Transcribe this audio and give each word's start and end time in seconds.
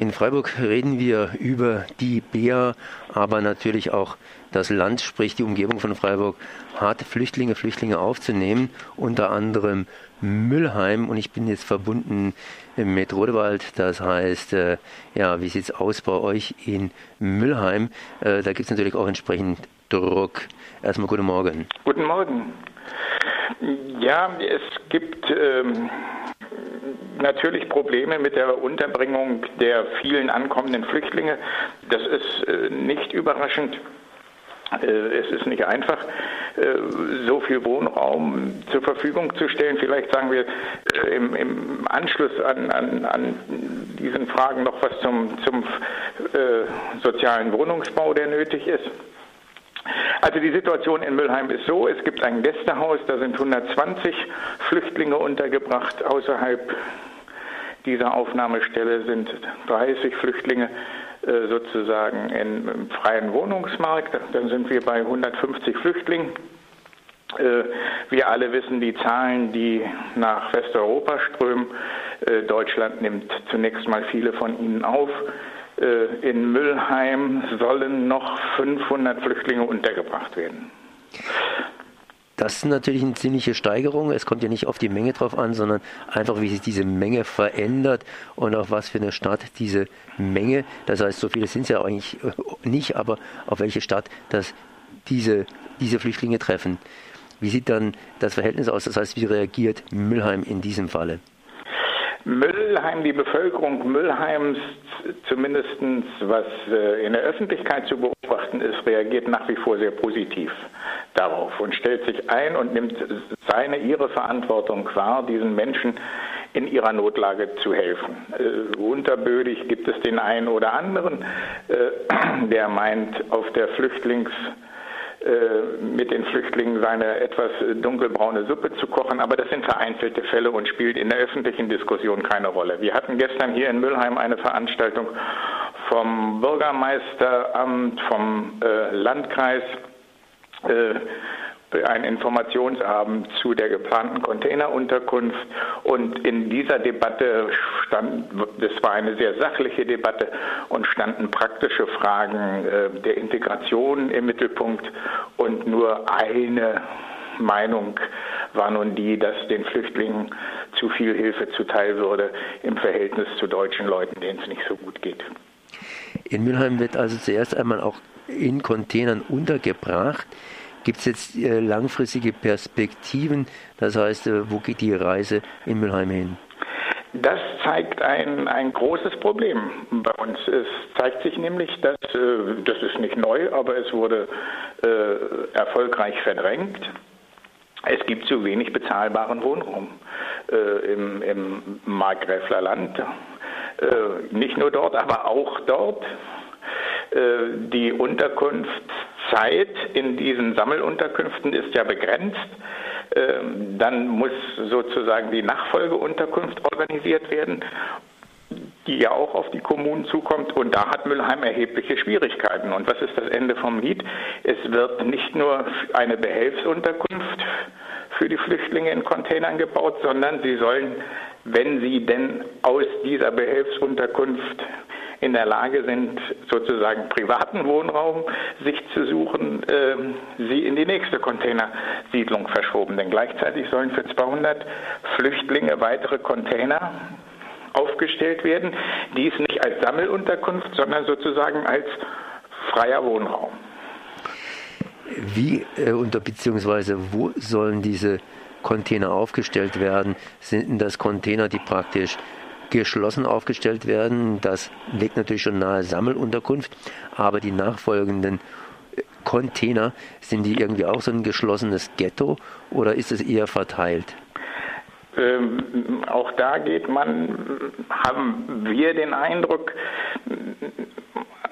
In 0.00 0.12
Freiburg 0.12 0.58
reden 0.58 0.98
wir 0.98 1.32
über 1.38 1.84
die 2.00 2.22
Bär, 2.22 2.74
aber 3.12 3.42
natürlich 3.42 3.92
auch 3.92 4.16
das 4.50 4.70
Land, 4.70 5.02
sprich 5.02 5.34
die 5.34 5.42
Umgebung 5.42 5.78
von 5.78 5.94
Freiburg, 5.94 6.36
hat 6.74 7.02
Flüchtlinge, 7.02 7.54
Flüchtlinge 7.54 7.98
aufzunehmen, 7.98 8.70
unter 8.96 9.28
anderem 9.28 9.86
Müllheim. 10.22 11.10
Und 11.10 11.18
ich 11.18 11.32
bin 11.32 11.46
jetzt 11.48 11.64
verbunden 11.64 12.32
mit 12.76 13.12
Rodewald. 13.12 13.78
Das 13.78 14.00
heißt, 14.00 14.54
äh, 14.54 14.78
ja, 15.14 15.42
wie 15.42 15.50
sieht 15.50 15.64
es 15.64 15.70
aus 15.70 16.00
bei 16.00 16.12
euch 16.12 16.54
in 16.64 16.92
Müllheim? 17.18 17.90
Äh, 18.20 18.40
da 18.42 18.54
gibt 18.54 18.60
es 18.60 18.70
natürlich 18.70 18.94
auch 18.94 19.06
entsprechend 19.06 19.58
Druck. 19.90 20.40
Erstmal 20.82 21.08
guten 21.08 21.24
Morgen. 21.24 21.66
Guten 21.84 22.04
Morgen. 22.04 22.54
Ja, 23.98 24.30
es 24.40 24.62
gibt 24.88 25.26
ähm, 25.30 25.90
natürlich 27.20 27.68
Probleme 27.68 28.18
mit 28.18 28.36
der 28.36 28.62
Unterbringung 28.62 29.44
der 29.60 29.86
vielen 30.00 30.30
ankommenden 30.30 30.84
Flüchtlinge. 30.84 31.38
Das 31.88 32.02
ist 32.02 32.48
äh, 32.48 32.70
nicht 32.70 33.12
überraschend. 33.12 33.78
Äh, 34.82 34.86
es 34.86 35.30
ist 35.30 35.46
nicht 35.46 35.64
einfach, 35.64 35.98
äh, 36.56 37.26
so 37.26 37.40
viel 37.40 37.64
Wohnraum 37.64 38.62
zur 38.70 38.82
Verfügung 38.82 39.34
zu 39.36 39.48
stellen. 39.48 39.78
Vielleicht 39.78 40.12
sagen 40.12 40.30
wir 40.30 40.44
im, 41.10 41.34
im 41.34 41.86
Anschluss 41.88 42.38
an, 42.40 42.70
an, 42.70 43.04
an, 43.04 43.34
diesen 43.98 44.26
Fragen 44.28 44.62
noch 44.62 44.80
was 44.82 44.98
zum, 45.00 45.36
zum 45.44 45.64
äh, 46.32 47.00
sozialen 47.02 47.52
Wohnungsbau, 47.52 48.14
der 48.14 48.28
nötig 48.28 48.66
ist. 48.66 48.90
Also 50.20 50.38
die 50.38 50.52
Situation 50.52 51.02
in 51.02 51.16
Müllheim 51.16 51.50
ist 51.50 51.66
so, 51.66 51.88
es 51.88 52.02
gibt 52.04 52.22
ein 52.22 52.42
Gästehaus, 52.42 52.98
da 53.06 53.18
sind 53.18 53.34
120 53.34 54.14
Flüchtlinge 54.68 55.16
untergebracht. 55.16 56.04
Außerhalb 56.04 56.76
dieser 57.86 58.14
Aufnahmestelle 58.14 59.04
sind 59.04 59.30
30 59.66 60.14
Flüchtlinge 60.16 60.68
äh, 61.22 61.48
sozusagen 61.48 62.30
im 62.30 62.88
freien 63.02 63.32
Wohnungsmarkt. 63.32 64.18
Dann 64.32 64.48
sind 64.48 64.70
wir 64.70 64.80
bei 64.80 65.00
150 65.00 65.76
Flüchtlingen. 65.76 66.30
Äh, 67.38 67.64
wir 68.08 68.28
alle 68.28 68.52
wissen 68.52 68.80
die 68.80 68.94
Zahlen, 68.94 69.52
die 69.52 69.82
nach 70.14 70.52
Westeuropa 70.54 71.18
strömen. 71.18 71.66
Äh, 72.26 72.42
Deutschland 72.44 73.02
nimmt 73.02 73.30
zunächst 73.50 73.86
mal 73.86 74.04
viele 74.10 74.32
von 74.34 74.58
ihnen 74.58 74.84
auf. 74.84 75.10
In 76.20 76.52
Müllheim 76.52 77.42
sollen 77.58 78.06
noch 78.06 78.38
500 78.56 79.22
Flüchtlinge 79.22 79.62
untergebracht 79.62 80.36
werden. 80.36 80.70
Das 82.40 82.54
ist 82.54 82.64
natürlich 82.64 83.02
eine 83.02 83.12
ziemliche 83.12 83.52
Steigerung. 83.52 84.12
Es 84.12 84.24
kommt 84.24 84.42
ja 84.42 84.48
nicht 84.48 84.66
auf 84.66 84.78
die 84.78 84.88
Menge 84.88 85.12
drauf 85.12 85.36
an, 85.36 85.52
sondern 85.52 85.82
einfach, 86.10 86.40
wie 86.40 86.48
sich 86.48 86.62
diese 86.62 86.86
Menge 86.86 87.24
verändert 87.24 88.06
und 88.34 88.54
auf 88.54 88.70
was 88.70 88.88
für 88.88 88.96
eine 88.96 89.12
Stadt 89.12 89.40
diese 89.58 89.84
Menge, 90.16 90.64
das 90.86 91.02
heißt, 91.02 91.20
so 91.20 91.28
viele 91.28 91.46
sind 91.46 91.62
es 91.62 91.68
ja 91.68 91.84
eigentlich 91.84 92.16
äh, 92.24 92.30
nicht, 92.66 92.96
aber 92.96 93.18
auf 93.46 93.60
welche 93.60 93.82
Stadt 93.82 94.08
dass 94.30 94.54
diese, 95.08 95.44
diese 95.80 95.98
Flüchtlinge 95.98 96.38
treffen. 96.38 96.78
Wie 97.40 97.50
sieht 97.50 97.68
dann 97.68 97.94
das 98.20 98.32
Verhältnis 98.32 98.70
aus? 98.70 98.84
Das 98.84 98.96
heißt, 98.96 99.20
wie 99.20 99.26
reagiert 99.26 99.82
Müllheim 99.92 100.42
in 100.42 100.62
diesem 100.62 100.88
Falle? 100.88 101.18
Müllheim, 102.24 103.04
die 103.04 103.12
Bevölkerung 103.12 103.86
Müllheims, 103.92 104.56
zumindest 105.28 105.68
was 106.22 106.46
äh, 106.70 107.04
in 107.04 107.12
der 107.12 107.20
Öffentlichkeit 107.20 107.86
zu 107.86 107.98
beobachten 107.98 108.62
ist, 108.62 108.86
reagiert 108.86 109.28
nach 109.28 109.46
wie 109.46 109.56
vor 109.56 109.76
sehr 109.76 109.90
positiv 109.90 110.50
darauf 111.14 111.58
und 111.60 111.74
stellt 111.74 112.04
sich 112.06 112.30
ein 112.30 112.56
und 112.56 112.72
nimmt 112.72 112.94
seine, 113.48 113.78
ihre 113.78 114.08
Verantwortung 114.10 114.88
wahr, 114.94 115.24
diesen 115.26 115.54
Menschen 115.54 115.98
in 116.52 116.66
ihrer 116.66 116.92
Notlage 116.92 117.54
zu 117.62 117.72
helfen. 117.74 118.16
Äh, 118.38 118.76
unterbödig 118.76 119.68
gibt 119.68 119.86
es 119.88 120.00
den 120.00 120.18
einen 120.18 120.48
oder 120.48 120.72
anderen, 120.72 121.24
äh, 121.68 122.46
der 122.46 122.68
meint, 122.68 123.30
auf 123.30 123.50
der 123.52 123.68
Flüchtlings- 123.70 124.30
äh, 125.22 125.82
mit 125.82 126.10
den 126.10 126.24
Flüchtlingen 126.24 126.82
seine 126.82 127.20
etwas 127.20 127.50
dunkelbraune 127.82 128.46
Suppe 128.46 128.74
zu 128.76 128.86
kochen, 128.86 129.20
aber 129.20 129.36
das 129.36 129.50
sind 129.50 129.66
vereinzelte 129.66 130.22
Fälle 130.22 130.50
und 130.50 130.66
spielt 130.66 130.96
in 130.96 131.10
der 131.10 131.18
öffentlichen 131.18 131.68
Diskussion 131.68 132.22
keine 132.22 132.48
Rolle. 132.48 132.80
Wir 132.80 132.94
hatten 132.94 133.18
gestern 133.18 133.52
hier 133.52 133.68
in 133.68 133.80
Müllheim 133.80 134.16
eine 134.16 134.38
Veranstaltung 134.38 135.08
vom 135.90 136.40
Bürgermeisteramt, 136.40 138.00
vom 138.08 138.62
äh, 138.64 138.94
Landkreis, 138.94 139.62
äh, 140.64 140.94
ein 141.84 142.04
Informationsabend 142.04 143.28
zu 143.40 143.54
der 143.54 143.68
geplanten 143.68 144.22
Containerunterkunft. 144.22 145.38
Und 145.84 146.18
in 146.26 146.50
dieser 146.50 146.78
Debatte 146.78 147.50
stand, 147.86 148.26
das 148.58 148.72
war 148.82 148.92
eine 148.92 149.16
sehr 149.16 149.38
sachliche 149.38 149.86
Debatte 149.86 150.28
und 150.68 150.86
standen 150.86 151.30
praktische 151.30 151.86
Fragen 151.86 152.66
äh, 152.66 153.00
der 153.00 153.16
Integration 153.16 154.10
im 154.10 154.26
Mittelpunkt 154.26 154.90
und 155.36 155.66
nur 155.66 156.10
eine 156.10 156.82
Meinung 157.38 157.98
war 158.52 158.70
nun 158.70 158.94
die, 158.94 159.18
dass 159.18 159.34
den 159.48 159.64
Flüchtlingen 159.64 160.34
zu 160.78 160.88
viel 160.90 161.14
Hilfe 161.14 161.48
zuteil 161.56 161.96
würde 161.96 162.30
im 162.62 162.76
Verhältnis 162.76 163.28
zu 163.38 163.46
deutschen 163.46 163.86
Leuten, 163.86 164.20
denen 164.20 164.40
es 164.40 164.48
nicht 164.48 164.62
so 164.68 164.76
gut 164.76 165.00
geht. 165.00 165.24
In 166.28 166.44
Mülheim 166.44 166.78
wird 166.78 166.96
also 166.96 167.16
zuerst 167.16 167.56
einmal 167.56 167.80
auch 167.80 167.96
in 168.38 168.62
Containern 168.62 169.22
untergebracht. 169.28 170.26
Gibt 170.84 170.98
es 170.98 171.04
jetzt 171.04 171.36
äh, 171.36 171.60
langfristige 171.60 172.32
Perspektiven? 172.32 173.46
Das 173.78 173.96
heißt, 173.96 174.26
äh, 174.26 174.50
wo 174.50 174.58
geht 174.58 174.80
die 174.80 174.94
Reise 174.94 175.42
in 175.66 175.80
Mülheim 175.80 176.10
hin? 176.10 176.36
Das 177.12 177.40
zeigt 177.64 178.00
ein, 178.00 178.46
ein 178.46 178.72
großes 178.72 179.18
Problem 179.18 179.58
bei 179.90 180.12
uns. 180.22 180.38
Es 180.46 180.66
zeigt 180.96 181.22
sich 181.22 181.36
nämlich, 181.36 181.70
dass, 181.80 181.96
äh, 182.14 182.62
das 182.64 182.76
ist 182.82 182.98
nicht 182.98 183.16
neu, 183.16 183.52
aber 183.52 183.76
es 183.76 183.92
wurde 183.92 184.28
äh, 184.82 185.58
erfolgreich 185.58 186.14
verdrängt. 186.22 186.80
Es 187.84 188.04
gibt 188.06 188.26
zu 188.26 188.44
wenig 188.44 188.72
bezahlbaren 188.72 189.42
Wohnraum 189.42 189.88
äh, 190.52 190.92
im, 190.92 191.22
im 191.22 191.80
Markgräfler 191.84 192.60
Land. 192.60 192.98
Äh, 192.98 194.34
nicht 194.34 194.56
nur 194.56 194.70
dort, 194.70 194.94
aber 194.94 195.26
auch 195.26 195.60
dort. 195.60 196.04
Die 197.12 197.92
Unterkunft 197.92 198.82
Zeit 199.34 199.74
in 199.94 200.16
diesen 200.16 200.54
Sammelunterkünften 200.54 201.52
ist 201.52 201.74
ja 201.74 201.84
begrenzt. 201.84 202.38
Ähm, 203.16 203.78
dann 203.78 204.06
muss 204.06 204.30
sozusagen 204.68 205.32
die 205.32 205.42
Nachfolgeunterkunft 205.42 206.60
organisiert 206.72 207.28
werden 207.30 207.64
die 208.86 208.98
ja 208.98 209.12
auch 209.12 209.34
auf 209.34 209.50
die 209.52 209.60
Kommunen 209.60 210.04
zukommt. 210.06 210.52
Und 210.56 210.74
da 210.74 210.88
hat 210.88 211.06
Müllheim 211.06 211.42
erhebliche 211.42 211.96
Schwierigkeiten. 211.96 212.72
Und 212.72 212.90
was 212.90 213.00
ist 213.00 213.16
das 213.16 213.28
Ende 213.28 213.54
vom 213.56 213.80
Lied? 213.80 214.02
Es 214.42 214.56
wird 214.64 215.06
nicht 215.06 215.34
nur 215.36 215.64
eine 215.92 216.16
Behelfsunterkunft 216.16 217.44
für 218.18 218.28
die 218.28 218.36
Flüchtlinge 218.36 218.90
in 218.90 219.04
Containern 219.04 219.58
gebaut, 219.58 219.98
sondern 220.02 220.42
sie 220.42 220.56
sollen, 220.56 220.96
wenn 221.44 221.80
sie 221.80 222.04
denn 222.04 222.44
aus 222.62 222.84
dieser 223.04 223.30
Behelfsunterkunft 223.30 224.64
in 225.20 225.32
der 225.34 225.46
Lage 225.46 225.84
sind, 225.84 226.18
sozusagen 226.50 227.08
privaten 227.10 227.64
Wohnraum 227.66 228.24
sich 228.64 228.80
zu 228.94 229.06
suchen, 229.06 229.62
äh, 229.64 229.96
sie 230.38 230.66
in 230.66 230.76
die 230.76 230.86
nächste 230.86 231.18
Containersiedlung 231.18 232.48
verschoben. 232.48 232.96
Denn 232.96 233.10
gleichzeitig 233.10 233.68
sollen 233.70 233.90
für 233.90 234.04
200 234.04 234.64
Flüchtlinge 235.16 235.80
weitere 235.80 236.18
Container 236.18 236.92
aufgestellt 237.74 238.44
werden, 238.44 238.72
dies 239.16 239.32
nicht 239.38 239.64
als 239.64 239.80
Sammelunterkunft, 239.82 240.74
sondern 240.74 241.04
sozusagen 241.06 241.66
als 241.66 241.84
freier 242.72 243.04
Wohnraum. 243.04 243.50
Wie 245.34 245.66
äh, 245.76 245.92
unter 245.92 246.20
beziehungsweise 246.20 247.12
wo 247.12 247.30
sollen 247.36 247.82
diese 247.82 248.18
Container 248.62 249.12
aufgestellt 249.12 249.80
werden? 249.80 250.16
Sind 250.40 250.80
das 250.80 250.98
Container, 250.98 251.48
die 251.48 251.58
praktisch 251.58 252.16
geschlossen 252.70 253.26
aufgestellt 253.26 253.86
werden. 253.86 254.40
Das 254.40 254.70
legt 254.92 255.16
natürlich 255.16 255.42
schon 255.42 255.58
nahe 255.58 255.82
Sammelunterkunft, 255.82 256.76
aber 257.16 257.40
die 257.40 257.52
nachfolgenden 257.52 258.40
Container, 259.24 259.92
sind 260.20 260.44
die 260.44 260.60
irgendwie 260.60 260.86
auch 260.86 261.02
so 261.02 261.10
ein 261.10 261.22
geschlossenes 261.22 261.90
Ghetto 261.96 262.36
oder 262.70 262.94
ist 262.94 263.12
es 263.12 263.20
eher 263.20 263.46
verteilt? 263.46 264.16
Ähm, 265.16 266.04
auch 266.06 266.32
da 266.32 266.58
geht 266.58 266.88
man, 266.88 267.70
haben 267.90 268.64
wir 268.64 268.94
den 268.94 269.12
Eindruck, 269.12 269.72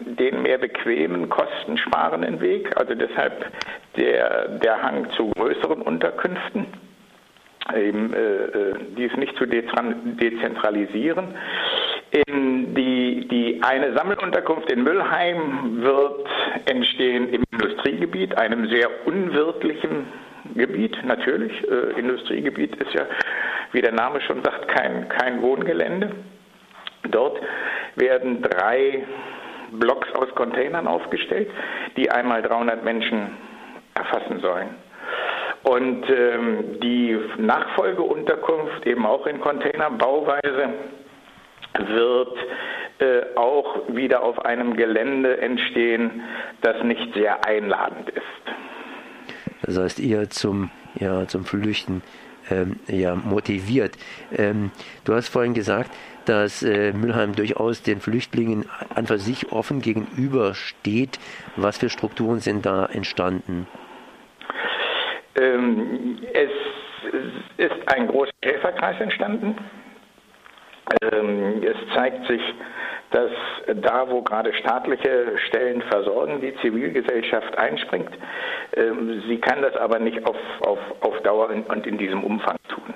den 0.00 0.42
mehr 0.42 0.58
bequemen, 0.58 1.28
kostensparenden 1.28 2.40
Weg, 2.40 2.76
also 2.76 2.94
deshalb 2.94 3.52
der, 3.96 4.48
der 4.58 4.82
Hang 4.82 5.10
zu 5.16 5.30
größeren 5.30 5.82
Unterkünften 5.82 6.66
eben 7.76 8.14
äh, 8.14 8.18
äh, 8.18 8.74
dies 8.96 9.14
nicht 9.16 9.36
zu 9.36 9.46
dezentralisieren. 9.46 11.34
In 12.26 12.74
die, 12.74 13.28
die, 13.28 13.60
eine 13.62 13.92
Sammelunterkunft 13.94 14.70
in 14.72 14.82
Müllheim 14.82 15.82
wird 15.82 16.26
entstehen 16.64 17.28
im 17.30 17.44
Industriegebiet, 17.52 18.36
einem 18.38 18.68
sehr 18.68 18.88
unwirtlichen 19.06 20.06
Gebiet, 20.54 20.96
natürlich. 21.04 21.52
Äh, 21.68 21.98
Industriegebiet 21.98 22.76
ist 22.76 22.94
ja, 22.94 23.02
wie 23.72 23.82
der 23.82 23.92
Name 23.92 24.20
schon 24.22 24.42
sagt, 24.42 24.68
kein, 24.68 25.08
kein 25.08 25.42
Wohngelände. 25.42 26.12
Dort 27.10 27.40
werden 27.96 28.42
drei 28.42 29.04
Blocks 29.72 30.10
aus 30.14 30.34
Containern 30.34 30.86
aufgestellt, 30.86 31.50
die 31.96 32.10
einmal 32.10 32.42
300 32.42 32.82
Menschen 32.84 33.36
erfassen 33.94 34.40
sollen. 34.40 34.87
Und 35.64 36.04
ähm, 36.08 36.80
die 36.80 37.18
Nachfolgeunterkunft, 37.38 38.86
eben 38.86 39.04
auch 39.04 39.26
in 39.26 39.40
Containerbauweise, 39.40 40.68
wird 41.78 42.36
äh, 42.98 43.36
auch 43.36 43.82
wieder 43.88 44.22
auf 44.22 44.44
einem 44.44 44.76
Gelände 44.76 45.40
entstehen, 45.40 46.22
das 46.62 46.82
nicht 46.82 47.14
sehr 47.14 47.44
einladend 47.44 48.10
ist. 48.10 48.24
Das 49.62 49.78
heißt 49.78 50.00
eher 50.00 50.30
zum, 50.30 50.70
ja, 50.98 51.26
zum 51.26 51.44
Flüchten 51.44 52.02
ähm, 52.50 52.80
ja, 52.86 53.14
motiviert. 53.14 53.96
Ähm, 54.36 54.70
du 55.04 55.14
hast 55.14 55.28
vorhin 55.28 55.54
gesagt, 55.54 55.90
dass 56.24 56.62
äh, 56.62 56.92
Mülheim 56.92 57.34
durchaus 57.34 57.82
den 57.82 58.00
Flüchtlingen 58.00 58.64
an 58.94 59.06
für 59.06 59.18
sich 59.18 59.52
offen 59.52 59.80
gegenübersteht. 59.80 61.18
Was 61.56 61.78
für 61.78 61.90
Strukturen 61.90 62.40
sind 62.40 62.66
da 62.66 62.86
entstanden? 62.86 63.66
Ähm, 65.40 66.18
es 66.32 66.50
ist 67.56 67.92
ein 67.92 68.08
großer 68.08 68.32
Helferkreis 68.42 69.00
entstanden. 69.00 69.56
Ähm, 71.02 71.62
es 71.62 71.76
zeigt 71.94 72.26
sich, 72.26 72.42
dass 73.10 73.30
da, 73.82 74.08
wo 74.10 74.22
gerade 74.22 74.52
staatliche 74.54 75.38
Stellen 75.48 75.82
versorgen, 75.82 76.40
die 76.40 76.54
Zivilgesellschaft 76.56 77.56
einspringt. 77.56 78.10
Ähm, 78.76 79.22
sie 79.26 79.38
kann 79.38 79.62
das 79.62 79.76
aber 79.76 79.98
nicht 79.98 80.24
auf, 80.26 80.36
auf, 80.60 80.78
auf 81.00 81.20
Dauer 81.22 81.50
und 81.50 81.86
in 81.86 81.98
diesem 81.98 82.24
Umfang 82.24 82.56
tun. 82.68 82.94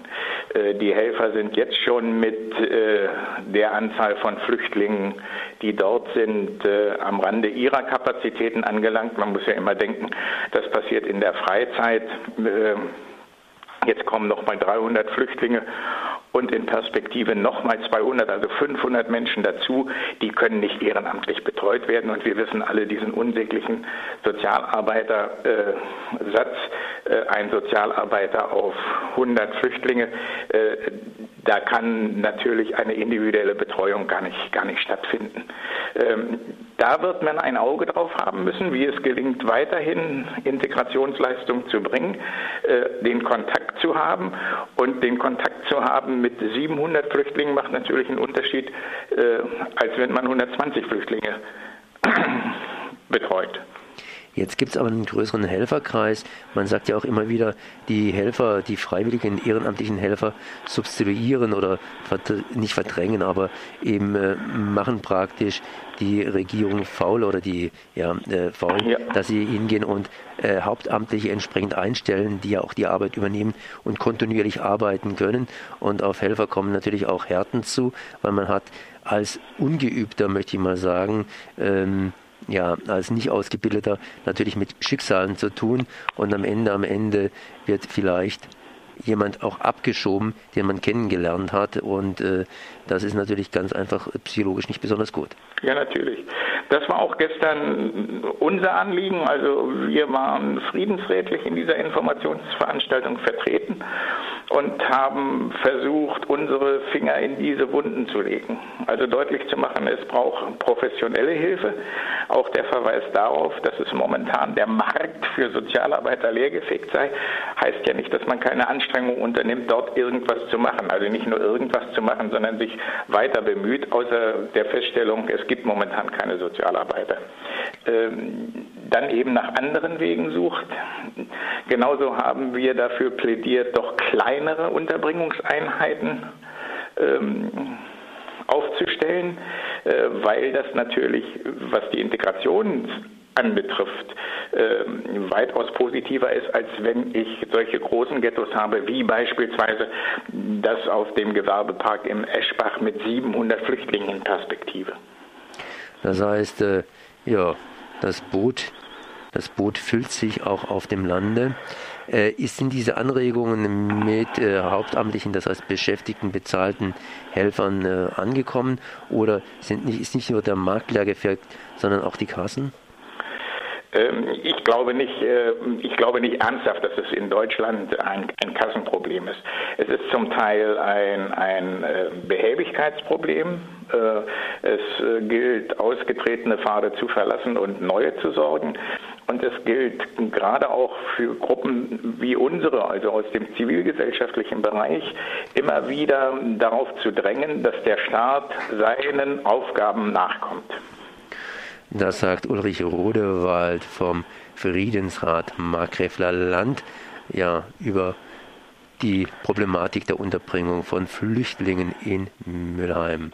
Äh, 0.54 0.74
die 0.74 0.94
Helfer 0.94 1.32
sind 1.32 1.56
jetzt 1.56 1.76
schon 1.84 2.20
mit 2.20 2.58
äh, 2.58 3.08
der 3.46 3.72
Anzahl 3.74 4.16
von 4.16 4.36
Flüchtlingen, 4.38 5.14
die 5.62 5.74
dort 5.74 6.12
sind, 6.14 6.64
äh, 6.64 6.98
am 7.00 7.20
Rande 7.20 7.48
ihrer 7.48 7.82
Kapazitäten 7.82 8.64
angelangt. 8.64 9.16
Man 9.18 9.32
muss 9.32 9.46
ja 9.46 9.54
immer 9.54 9.74
denken, 9.74 10.10
das 10.52 10.68
passiert 10.70 11.06
in 11.06 11.20
der 11.20 11.34
Freizeit. 11.34 12.02
Jetzt 13.86 14.06
kommen 14.06 14.28
noch 14.28 14.46
mal 14.46 14.56
300 14.58 15.10
Flüchtlinge 15.10 15.62
und 16.32 16.52
in 16.52 16.66
Perspektive 16.66 17.34
nochmal 17.36 17.78
200, 17.88 18.28
also 18.28 18.48
500 18.48 19.08
Menschen 19.10 19.42
dazu, 19.42 19.88
die 20.20 20.28
können 20.30 20.60
nicht 20.60 20.82
ehrenamtlich 20.82 21.42
betreut 21.44 21.88
werden. 21.88 22.10
Und 22.10 22.22
wir 22.24 22.36
wissen 22.36 22.62
alle 22.62 22.86
diesen 22.86 23.12
unsäglichen 23.12 23.86
Sozialarbeiter-Satz, 24.24 26.56
äh, 27.04 27.26
ein 27.28 27.50
Sozialarbeiter 27.50 28.52
auf 28.52 28.74
100 29.16 29.56
Flüchtlinge, 29.56 30.08
äh, 30.48 30.76
da 31.44 31.60
kann 31.60 32.20
natürlich 32.20 32.76
eine 32.76 32.94
individuelle 32.94 33.54
Betreuung 33.54 34.06
gar 34.06 34.22
nicht, 34.22 34.52
gar 34.52 34.64
nicht 34.64 34.80
stattfinden. 34.80 35.44
Ähm, 35.96 36.40
da 36.78 37.02
wird 37.02 37.22
man 37.22 37.38
ein 37.38 37.56
Auge 37.56 37.86
drauf 37.86 38.14
haben 38.14 38.44
müssen, 38.44 38.72
wie 38.72 38.86
es 38.86 39.02
gelingt, 39.02 39.46
weiterhin 39.46 40.26
Integrationsleistung 40.44 41.68
zu 41.68 41.80
bringen, 41.80 42.16
äh, 42.62 43.04
den 43.04 43.24
Kontakt 43.24 43.80
zu 43.80 43.96
haben 43.96 44.32
und 44.76 45.02
den 45.02 45.18
Kontakt 45.18 45.68
zu 45.68 45.82
haben 45.82 46.21
mit 46.22 46.38
700 46.38 47.12
Flüchtlingen 47.12 47.54
macht 47.54 47.72
natürlich 47.72 48.08
einen 48.08 48.18
Unterschied, 48.18 48.70
äh, 49.10 49.38
als 49.76 49.92
wenn 49.96 50.12
man 50.12 50.24
120 50.24 50.86
Flüchtlinge 50.86 51.40
betreut. 53.08 53.60
Jetzt 54.34 54.56
gibt 54.56 54.70
es 54.70 54.76
aber 54.78 54.88
einen 54.88 55.04
größeren 55.04 55.44
Helferkreis. 55.44 56.24
Man 56.54 56.66
sagt 56.66 56.88
ja 56.88 56.96
auch 56.96 57.04
immer 57.04 57.28
wieder, 57.28 57.54
die 57.88 58.12
Helfer, 58.12 58.62
die 58.62 58.76
freiwilligen 58.76 59.44
ehrenamtlichen 59.44 59.98
Helfer 59.98 60.32
substituieren 60.66 61.52
oder 61.52 61.78
nicht 62.54 62.72
verdrängen, 62.72 63.22
aber 63.22 63.50
eben 63.82 64.14
äh, 64.14 64.36
machen 64.36 65.00
praktisch 65.02 65.60
die 66.00 66.22
Regierung 66.22 66.84
faul 66.84 67.24
oder 67.24 67.40
die 67.40 67.70
ja, 67.94 68.16
äh, 68.28 68.50
faul, 68.52 68.82
ja. 68.86 68.98
dass 69.12 69.26
sie 69.26 69.44
hingehen 69.44 69.84
und 69.84 70.08
äh, 70.38 70.62
Hauptamtliche 70.62 71.30
entsprechend 71.30 71.74
einstellen, 71.74 72.40
die 72.40 72.50
ja 72.50 72.62
auch 72.62 72.72
die 72.72 72.86
Arbeit 72.86 73.16
übernehmen 73.18 73.54
und 73.84 73.98
kontinuierlich 73.98 74.62
arbeiten 74.62 75.14
können. 75.14 75.46
Und 75.78 76.02
auf 76.02 76.22
Helfer 76.22 76.46
kommen 76.46 76.72
natürlich 76.72 77.06
auch 77.06 77.26
Härten 77.26 77.62
zu, 77.62 77.92
weil 78.22 78.32
man 78.32 78.48
hat 78.48 78.64
als 79.04 79.40
Ungeübter, 79.58 80.28
möchte 80.28 80.56
ich 80.56 80.62
mal 80.62 80.76
sagen, 80.76 81.26
ähm, 81.58 82.12
ja, 82.48 82.76
als 82.88 83.10
nicht 83.10 83.30
ausgebildeter 83.30 83.98
natürlich 84.26 84.56
mit 84.56 84.74
Schicksalen 84.80 85.36
zu 85.36 85.50
tun 85.50 85.86
und 86.16 86.34
am 86.34 86.44
Ende, 86.44 86.72
am 86.72 86.84
Ende 86.84 87.30
wird 87.66 87.86
vielleicht 87.86 88.48
jemand 89.04 89.42
auch 89.42 89.60
abgeschoben, 89.60 90.34
den 90.54 90.66
man 90.66 90.80
kennengelernt 90.80 91.52
hat 91.52 91.76
und 91.78 92.20
äh, 92.20 92.44
das 92.86 93.02
ist 93.02 93.14
natürlich 93.14 93.50
ganz 93.50 93.72
einfach 93.72 94.08
psychologisch 94.24 94.68
nicht 94.68 94.80
besonders 94.80 95.12
gut. 95.12 95.30
Ja, 95.62 95.74
natürlich. 95.74 96.20
Das 96.68 96.88
war 96.88 97.00
auch 97.00 97.16
gestern 97.18 98.24
unser 98.40 98.74
Anliegen. 98.74 99.20
Also 99.22 99.70
wir 99.88 100.10
waren 100.12 100.60
friedensrätlich 100.70 101.44
in 101.44 101.54
dieser 101.54 101.76
Informationsveranstaltung 101.76 103.18
vertreten 103.18 103.82
und 104.52 104.86
haben 104.88 105.52
versucht, 105.62 106.28
unsere 106.28 106.80
Finger 106.92 107.16
in 107.16 107.38
diese 107.38 107.72
Wunden 107.72 108.06
zu 108.08 108.20
legen. 108.20 108.58
Also 108.86 109.06
deutlich 109.06 109.48
zu 109.48 109.56
machen, 109.56 109.86
es 109.86 110.04
braucht 110.08 110.58
professionelle 110.58 111.32
Hilfe. 111.32 111.74
Auch 112.28 112.48
der 112.50 112.64
Verweis 112.64 113.02
darauf, 113.14 113.58
dass 113.62 113.78
es 113.80 113.92
momentan 113.92 114.54
der 114.54 114.66
Markt 114.66 115.24
für 115.34 115.50
Sozialarbeiter 115.50 116.30
leergefegt 116.32 116.90
sei, 116.92 117.10
heißt 117.64 117.86
ja 117.86 117.94
nicht, 117.94 118.12
dass 118.12 118.26
man 118.26 118.40
keine 118.40 118.68
Anstrengung 118.68 119.22
unternimmt, 119.22 119.70
dort 119.70 119.96
irgendwas 119.96 120.48
zu 120.50 120.58
machen. 120.58 120.90
Also 120.90 121.08
nicht 121.08 121.26
nur 121.26 121.40
irgendwas 121.40 121.90
zu 121.94 122.02
machen, 122.02 122.30
sondern 122.30 122.58
sich 122.58 122.76
weiter 123.08 123.40
bemüht, 123.40 123.90
außer 123.90 124.48
der 124.54 124.66
Feststellung, 124.66 125.28
es 125.28 125.46
gibt 125.46 125.64
momentan 125.64 126.10
keine 126.10 126.38
Sozialarbeiter. 126.38 127.16
Ähm, 127.86 128.66
dann 128.92 129.10
eben 129.10 129.32
nach 129.32 129.54
anderen 129.54 129.98
Wegen 129.98 130.32
sucht. 130.32 130.66
Genauso 131.68 132.16
haben 132.16 132.54
wir 132.54 132.74
dafür 132.74 133.10
plädiert, 133.10 133.76
doch 133.76 133.96
kleinere 133.96 134.70
Unterbringungseinheiten 134.70 136.22
ähm, 136.98 137.78
aufzustellen, 138.46 139.38
äh, 139.84 139.92
weil 140.22 140.52
das 140.52 140.66
natürlich, 140.74 141.24
was 141.70 141.82
die 141.92 142.00
Integration 142.00 142.88
anbetrifft, 143.34 144.14
äh, 144.52 144.84
weitaus 145.30 145.72
positiver 145.72 146.30
ist, 146.32 146.54
als 146.54 146.68
wenn 146.80 147.14
ich 147.14 147.46
solche 147.50 147.80
großen 147.80 148.20
Ghettos 148.20 148.52
habe, 148.54 148.86
wie 148.86 149.02
beispielsweise 149.02 149.88
das 150.60 150.86
auf 150.88 151.12
dem 151.14 151.32
Gewerbepark 151.32 152.06
im 152.06 152.24
Eschbach 152.24 152.80
mit 152.80 153.02
700 153.02 153.64
Flüchtlingen 153.64 154.16
in 154.16 154.20
Perspektive. 154.22 154.92
Das 156.02 156.20
heißt, 156.20 156.60
äh, 156.62 156.82
ja, 157.24 157.54
das 158.02 158.20
Boot, 158.20 158.72
das 159.30 159.48
Boot 159.48 159.78
füllt 159.78 160.10
sich 160.10 160.42
auch 160.42 160.64
auf 160.64 160.86
dem 160.86 161.06
Lande. 161.06 161.54
Äh, 162.08 162.32
sind 162.56 162.72
diese 162.72 162.96
Anregungen 162.96 164.04
mit 164.04 164.38
äh, 164.38 164.60
hauptamtlichen, 164.60 165.32
das 165.32 165.46
heißt 165.46 165.68
beschäftigten, 165.68 166.32
bezahlten 166.32 166.94
Helfern 167.30 167.84
äh, 167.84 168.08
angekommen 168.16 168.78
oder 169.08 169.40
sind 169.60 169.86
nicht, 169.86 170.00
ist 170.00 170.14
nicht 170.14 170.30
nur 170.30 170.42
der 170.42 170.56
gefärbt, 171.04 171.44
sondern 171.76 172.02
auch 172.02 172.16
die 172.16 172.26
Kassen? 172.26 172.72
Ähm, 173.92 174.28
ich 174.42 174.64
glaube 174.64 174.94
nicht, 174.94 175.22
äh, 175.22 175.52
ich 175.80 175.96
glaube 175.96 176.20
nicht 176.20 176.42
ernsthaft, 176.42 176.82
dass 176.82 176.92
es 176.96 177.12
in 177.12 177.28
Deutschland 177.28 177.98
ein, 178.00 178.30
ein 178.42 178.54
Kassenproblem 178.54 179.28
ist. 179.28 179.42
Es 179.76 179.88
ist 179.88 180.10
zum 180.10 180.30
Teil 180.30 180.78
ein, 180.78 181.32
ein 181.32 181.84
äh, 181.84 182.10
Behäbigkeitsproblem. 182.26 183.60
Äh, 183.92 184.66
es 184.66 185.28
gilt, 185.28 185.78
ausgetretene 185.78 186.56
Pfade 186.58 186.92
zu 186.94 187.08
verlassen 187.08 187.56
und 187.58 187.82
neue 187.82 188.16
zu 188.20 188.32
sorgen. 188.32 188.74
Und 189.26 189.42
es 189.42 189.52
gilt 189.64 190.02
gerade 190.32 190.70
auch 190.70 190.92
für 191.16 191.34
Gruppen 191.36 192.16
wie 192.18 192.34
unsere, 192.34 192.88
also 192.88 193.10
aus 193.10 193.24
dem 193.32 193.54
zivilgesellschaftlichen 193.56 194.62
Bereich, 194.62 195.02
immer 195.54 195.88
wieder 195.88 196.38
darauf 196.58 196.88
zu 197.02 197.12
drängen, 197.12 197.62
dass 197.62 197.74
der 197.84 197.98
Staat 197.98 198.50
seinen 198.70 199.44
Aufgaben 199.46 200.12
nachkommt. 200.12 200.70
Das 201.94 202.20
sagt 202.20 202.46
Ulrich 202.46 202.82
Rodewald 202.82 203.84
vom 203.84 204.24
Friedensrat 204.54 205.58
Markgräfler 205.58 206.32
Land 206.32 206.82
ja, 207.30 207.64
über 207.80 208.14
die 209.02 209.26
Problematik 209.42 210.06
der 210.06 210.18
Unterbringung 210.18 210.84
von 210.84 211.06
Flüchtlingen 211.06 211.94
in 212.02 212.28
Mülheim. 212.46 213.32